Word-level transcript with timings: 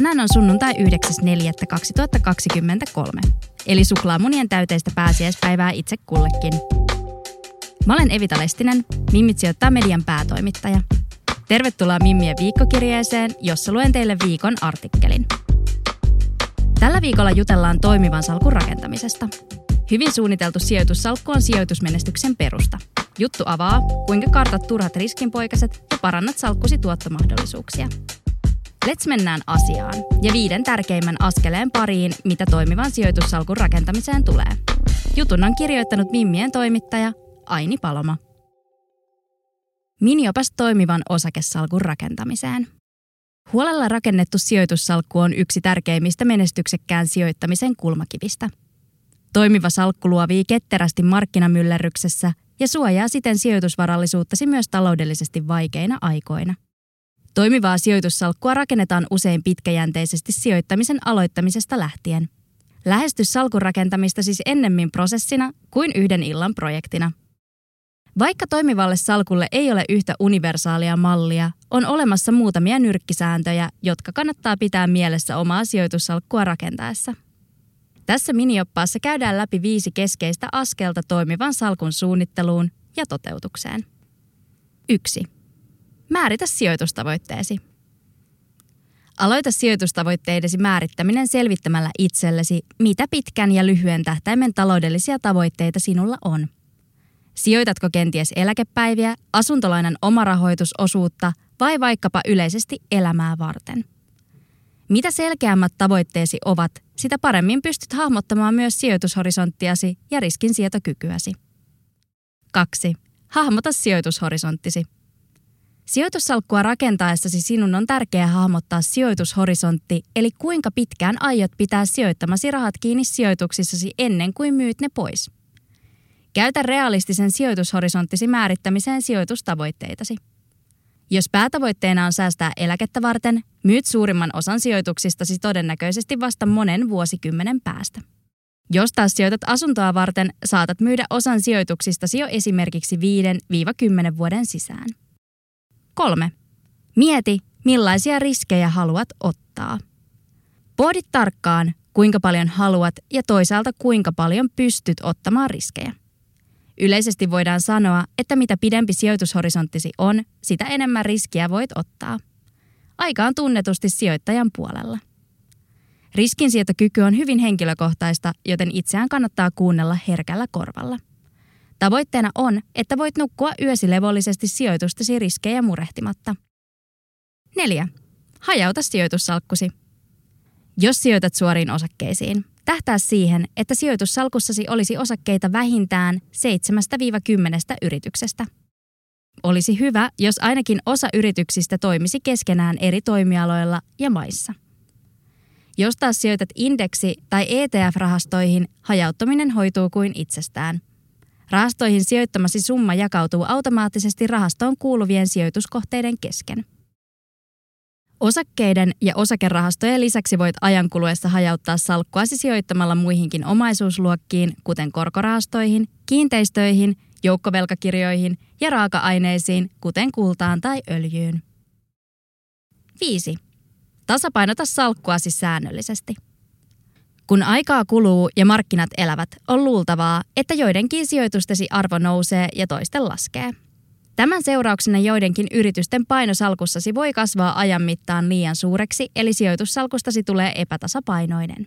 Tänään 0.00 0.20
on 0.20 0.26
sunnuntai 0.32 0.72
9.4.2023, 0.72 3.30
eli 3.66 3.84
suklaamunien 3.84 4.48
täyteistä 4.48 4.90
pääsiäispäivää 4.94 5.70
itse 5.70 5.96
kullekin. 6.06 6.52
Mä 7.86 7.94
olen 7.94 8.10
Evita 8.10 8.38
Lestinen, 8.38 8.84
Mimmit 9.12 9.38
sijoittaa 9.38 9.70
median 9.70 10.04
päätoimittaja. 10.04 10.80
Tervetuloa 11.48 11.98
Mimmien 12.02 12.36
viikkokirjeeseen, 12.40 13.30
jossa 13.40 13.72
luen 13.72 13.92
teille 13.92 14.16
viikon 14.24 14.54
artikkelin. 14.60 15.26
Tällä 16.80 17.00
viikolla 17.00 17.30
jutellaan 17.30 17.80
toimivan 17.80 18.22
salkun 18.22 18.52
rakentamisesta. 18.52 19.28
Hyvin 19.90 20.12
suunniteltu 20.12 20.58
sijoitussalkku 20.58 21.32
on 21.32 21.42
sijoitusmenestyksen 21.42 22.36
perusta. 22.36 22.78
Juttu 23.18 23.44
avaa, 23.46 23.80
kuinka 24.06 24.30
kartat 24.30 24.66
turhat 24.66 24.96
riskinpoikaset 24.96 25.84
ja 25.90 25.98
parannat 26.02 26.38
salkkusi 26.38 26.78
tuottomahdollisuuksia. 26.78 27.88
Let's 28.86 29.08
mennään 29.08 29.40
asiaan 29.46 29.94
ja 30.22 30.32
viiden 30.32 30.64
tärkeimmän 30.64 31.16
askeleen 31.18 31.70
pariin, 31.70 32.12
mitä 32.24 32.44
toimivan 32.50 32.90
sijoitussalkun 32.90 33.56
rakentamiseen 33.56 34.24
tulee. 34.24 34.56
Jutun 35.16 35.44
on 35.44 35.54
kirjoittanut 35.56 36.10
Mimmien 36.10 36.52
toimittaja 36.52 37.12
Aini 37.46 37.76
Paloma. 37.78 38.16
Miniopas 40.00 40.52
toimivan 40.56 41.02
osakesalkun 41.08 41.80
rakentamiseen. 41.80 42.66
Huolella 43.52 43.88
rakennettu 43.88 44.38
sijoitussalkku 44.38 45.18
on 45.18 45.34
yksi 45.34 45.60
tärkeimmistä 45.60 46.24
menestyksekkään 46.24 47.06
sijoittamisen 47.06 47.76
kulmakivistä. 47.76 48.48
Toimiva 49.32 49.70
salkku 49.70 50.10
luovii 50.10 50.44
ketterästi 50.48 51.02
markkinamyllerryksessä 51.02 52.32
ja 52.60 52.68
suojaa 52.68 53.08
siten 53.08 53.38
sijoitusvarallisuuttasi 53.38 54.46
myös 54.46 54.68
taloudellisesti 54.68 55.48
vaikeina 55.48 55.98
aikoina. 56.00 56.54
Toimivaa 57.34 57.78
sijoitussalkkua 57.78 58.54
rakennetaan 58.54 59.06
usein 59.10 59.42
pitkäjänteisesti 59.42 60.32
sijoittamisen 60.32 60.98
aloittamisesta 61.04 61.78
lähtien. 61.78 62.28
Lähesty 62.84 63.24
salkun 63.24 63.62
rakentamista 63.62 64.22
siis 64.22 64.42
ennemmin 64.46 64.90
prosessina 64.90 65.52
kuin 65.70 65.90
yhden 65.94 66.22
illan 66.22 66.54
projektina– 66.54 67.12
vaikka 68.18 68.46
toimivalle 68.46 68.96
salkulle 68.96 69.46
ei 69.52 69.72
ole 69.72 69.84
yhtä 69.88 70.14
universaalia 70.20 70.96
mallia, 70.96 71.50
on 71.70 71.86
olemassa 71.86 72.32
muutamia 72.32 72.78
nyrkkisääntöjä, 72.78 73.68
jotka 73.82 74.12
kannattaa 74.12 74.56
pitää 74.56 74.86
mielessä 74.86 75.36
omaa 75.36 75.64
sijoitussalkkua 75.64 76.44
rakentaessa. 76.44 77.14
Tässä 78.06 78.32
minioppaassa 78.32 78.98
käydään 79.02 79.38
läpi 79.38 79.62
viisi 79.62 79.90
keskeistä 79.94 80.48
askelta 80.52 81.00
toimivan 81.08 81.54
salkun 81.54 81.92
suunnitteluun 81.92 82.70
ja 82.96 83.04
toteutukseen. 83.08 83.86
1. 84.88 85.22
Määritä 86.10 86.46
sijoitustavoitteesi. 86.46 87.56
Aloita 89.18 89.50
sijoitustavoitteidesi 89.50 90.58
määrittäminen 90.58 91.28
selvittämällä 91.28 91.90
itsellesi, 91.98 92.60
mitä 92.78 93.04
pitkän 93.10 93.52
ja 93.52 93.66
lyhyen 93.66 94.04
tähtäimen 94.04 94.54
taloudellisia 94.54 95.18
tavoitteita 95.18 95.80
sinulla 95.80 96.16
on– 96.24 96.48
Sijoitatko 97.40 97.88
kenties 97.92 98.32
eläkepäiviä, 98.36 99.14
asuntolainan 99.32 99.96
omarahoitusosuutta 100.02 101.32
vai 101.60 101.80
vaikkapa 101.80 102.20
yleisesti 102.28 102.78
elämää 102.90 103.38
varten? 103.38 103.84
Mitä 104.88 105.10
selkeämmät 105.10 105.72
tavoitteesi 105.78 106.38
ovat, 106.44 106.72
sitä 106.96 107.18
paremmin 107.18 107.62
pystyt 107.62 107.92
hahmottamaan 107.92 108.54
myös 108.54 108.80
sijoitushorisonttiasi 108.80 109.98
ja 110.10 110.20
riskinsietokykyäsi. 110.20 111.32
2. 112.52 112.94
Hahmota 113.28 113.72
sijoitushorisonttisi. 113.72 114.84
Sijoitussalkkua 115.90 116.62
rakentaessasi 116.62 117.40
sinun 117.40 117.74
on 117.74 117.86
tärkeää 117.86 118.26
hahmottaa 118.26 118.82
sijoitushorisontti, 118.82 120.02
eli 120.16 120.30
kuinka 120.38 120.70
pitkään 120.70 121.22
aiot 121.22 121.50
pitää 121.56 121.86
sijoittamasi 121.86 122.50
rahat 122.50 122.74
kiinni 122.80 123.04
sijoituksissasi 123.04 123.90
ennen 123.98 124.34
kuin 124.34 124.54
myyt 124.54 124.80
ne 124.80 124.88
pois– 124.94 125.30
Käytä 126.32 126.62
realistisen 126.62 127.30
sijoitushorisonttisi 127.30 128.26
määrittämiseen 128.26 129.02
sijoitustavoitteitasi. 129.02 130.16
Jos 131.10 131.24
päätavoitteena 131.32 132.06
on 132.06 132.12
säästää 132.12 132.52
eläkettä 132.56 133.02
varten, 133.02 133.40
myyt 133.64 133.86
suurimman 133.86 134.30
osan 134.32 134.60
sijoituksistasi 134.60 135.38
todennäköisesti 135.38 136.20
vasta 136.20 136.46
monen 136.46 136.88
vuosikymmenen 136.88 137.60
päästä. 137.64 138.00
Jos 138.72 138.92
taas 138.92 139.12
sijoitat 139.12 139.40
asuntoa 139.46 139.94
varten, 139.94 140.30
saatat 140.44 140.80
myydä 140.80 141.04
osan 141.10 141.42
sijoituksistasi 141.42 142.18
jo 142.18 142.26
esimerkiksi 142.26 142.96
5-10 142.96 144.16
vuoden 144.16 144.46
sisään. 144.46 144.86
3. 145.94 146.32
Mieti, 146.96 147.38
millaisia 147.64 148.18
riskejä 148.18 148.68
haluat 148.68 149.08
ottaa. 149.20 149.78
Pohdi 150.76 151.00
tarkkaan, 151.12 151.74
kuinka 151.94 152.20
paljon 152.20 152.48
haluat 152.48 152.94
ja 153.12 153.22
toisaalta 153.26 153.70
kuinka 153.78 154.12
paljon 154.12 154.48
pystyt 154.56 154.96
ottamaan 155.02 155.50
riskejä. 155.50 155.92
Yleisesti 156.80 157.30
voidaan 157.30 157.60
sanoa, 157.60 158.04
että 158.18 158.36
mitä 158.36 158.56
pidempi 158.56 158.92
sijoitushorisonttisi 158.92 159.90
on, 159.98 160.22
sitä 160.42 160.64
enemmän 160.64 161.04
riskiä 161.04 161.50
voit 161.50 161.70
ottaa. 161.74 162.18
Aika 162.98 163.24
on 163.24 163.34
tunnetusti 163.34 163.88
sijoittajan 163.88 164.50
puolella. 164.56 164.98
Riskinsietokyky 166.14 167.00
on 167.00 167.16
hyvin 167.16 167.38
henkilökohtaista, 167.38 168.32
joten 168.46 168.70
itseään 168.72 169.08
kannattaa 169.08 169.50
kuunnella 169.54 169.96
herkällä 170.08 170.46
korvalla. 170.50 170.98
Tavoitteena 171.80 172.30
on, 172.34 172.60
että 172.74 172.98
voit 172.98 173.18
nukkua 173.18 173.52
yösi 173.62 173.90
levollisesti 173.90 174.48
sijoitustesi 174.48 175.18
riskejä 175.18 175.62
murehtimatta. 175.62 176.34
4. 177.56 177.88
Hajauta 178.40 178.82
sijoitussalkkusi. 178.82 179.70
Jos 180.76 181.02
sijoitat 181.02 181.34
suoriin 181.34 181.70
osakkeisiin, 181.70 182.44
Tähtää 182.70 182.98
siihen, 182.98 183.44
että 183.56 183.74
sijoitussalkussasi 183.74 184.64
olisi 184.68 184.98
osakkeita 184.98 185.52
vähintään 185.52 186.18
7-10 187.72 187.76
yrityksestä. 187.82 188.46
Olisi 189.42 189.80
hyvä, 189.80 190.10
jos 190.18 190.34
ainakin 190.40 190.78
osa 190.86 191.08
yrityksistä 191.14 191.78
toimisi 191.78 192.20
keskenään 192.20 192.76
eri 192.80 193.00
toimialoilla 193.00 193.80
ja 193.98 194.10
maissa. 194.10 194.54
Jos 195.78 195.96
taas 195.96 196.20
sijoitat 196.20 196.48
indeksi- 196.54 197.14
tai 197.30 197.46
ETF-rahastoihin, 197.48 198.68
hajauttaminen 198.82 199.50
hoituu 199.50 199.90
kuin 199.90 200.12
itsestään. 200.14 200.80
Rahastoihin 201.50 202.04
sijoittamasi 202.04 202.60
summa 202.60 202.94
jakautuu 202.94 203.44
automaattisesti 203.48 204.26
rahastoon 204.26 204.76
kuuluvien 204.78 205.28
sijoituskohteiden 205.28 206.14
kesken. 206.20 206.64
Osakkeiden 208.20 208.92
ja 209.00 209.12
osakerahastojen 209.16 210.00
lisäksi 210.00 210.38
voit 210.38 210.56
ajan 210.60 210.88
kuluessa 210.90 211.28
hajauttaa 211.28 211.76
salkkuasi 211.76 212.36
sijoittamalla 212.36 212.94
muihinkin 212.94 213.44
omaisuusluokkiin, 213.44 214.52
kuten 214.64 214.92
korkorahastoihin, 214.92 215.88
kiinteistöihin, 216.06 216.96
joukkovelkakirjoihin 217.22 218.38
ja 218.60 218.70
raaka-aineisiin, 218.70 219.70
kuten 219.80 220.12
kultaan 220.12 220.60
tai 220.60 220.82
öljyyn. 220.90 221.42
5. 223.00 223.34
Tasapainota 224.06 224.64
salkkuasi 224.64 225.30
säännöllisesti. 225.30 226.14
Kun 227.30 227.42
aikaa 227.42 227.84
kuluu 227.84 228.30
ja 228.36 228.46
markkinat 228.46 228.90
elävät, 228.98 229.28
on 229.48 229.64
luultavaa, 229.64 230.22
että 230.36 230.54
joidenkin 230.54 231.06
sijoitustesi 231.06 231.66
arvo 231.70 231.98
nousee 231.98 232.48
ja 232.56 232.66
toisten 232.66 233.04
laskee. 233.04 233.50
Tämän 234.16 234.42
seurauksena 234.42 234.98
joidenkin 234.98 235.46
yritysten 235.52 236.06
paino 236.06 236.34
salkussasi 236.34 236.94
voi 236.94 237.12
kasvaa 237.12 237.58
ajan 237.58 237.82
mittaan 237.82 238.28
liian 238.28 238.56
suureksi, 238.56 239.10
eli 239.16 239.32
sijoitussalkustasi 239.32 240.22
tulee 240.22 240.52
epätasapainoinen. 240.54 241.66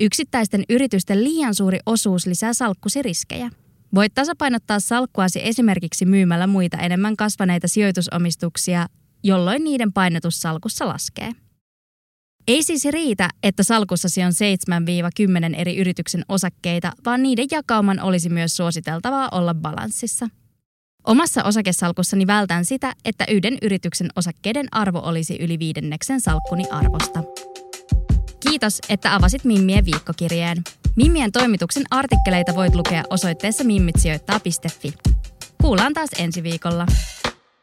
Yksittäisten 0.00 0.64
yritysten 0.68 1.24
liian 1.24 1.54
suuri 1.54 1.78
osuus 1.86 2.26
lisää 2.26 2.52
salkkusi 2.52 3.02
riskejä. 3.02 3.50
Voit 3.94 4.14
tasapainottaa 4.14 4.80
salkkuasi 4.80 5.40
esimerkiksi 5.42 6.04
myymällä 6.04 6.46
muita 6.46 6.76
enemmän 6.76 7.16
kasvaneita 7.16 7.68
sijoitusomistuksia, 7.68 8.86
jolloin 9.22 9.64
niiden 9.64 9.92
painotus 9.92 10.40
salkussa 10.40 10.88
laskee. 10.88 11.32
Ei 12.48 12.62
siis 12.62 12.84
riitä, 12.84 13.28
että 13.42 13.62
salkussasi 13.62 14.22
on 14.22 14.32
7-10 15.52 15.54
eri 15.60 15.76
yrityksen 15.76 16.24
osakkeita, 16.28 16.92
vaan 17.04 17.22
niiden 17.22 17.46
jakauman 17.50 18.00
olisi 18.00 18.28
myös 18.28 18.56
suositeltavaa 18.56 19.28
olla 19.32 19.54
balanssissa. 19.54 20.28
Omassa 21.06 21.44
osakesalkussani 21.44 22.26
vältän 22.26 22.64
sitä, 22.64 22.92
että 23.04 23.24
yhden 23.30 23.58
yrityksen 23.62 24.08
osakkeiden 24.16 24.66
arvo 24.70 24.98
olisi 25.04 25.36
yli 25.40 25.58
viidenneksen 25.58 26.20
salkkuni 26.20 26.64
arvosta. 26.70 27.22
Kiitos, 28.40 28.78
että 28.88 29.14
avasit 29.14 29.44
Mimmien 29.44 29.84
viikkokirjeen. 29.84 30.62
Mimmien 30.96 31.32
toimituksen 31.32 31.84
artikkeleita 31.90 32.54
voit 32.54 32.74
lukea 32.74 33.02
osoitteessa 33.10 33.64
mimmitsijoittaa.fi. 33.64 34.94
Kuullaan 35.62 35.94
taas 35.94 36.10
ensi 36.18 36.42
viikolla. 36.42 36.86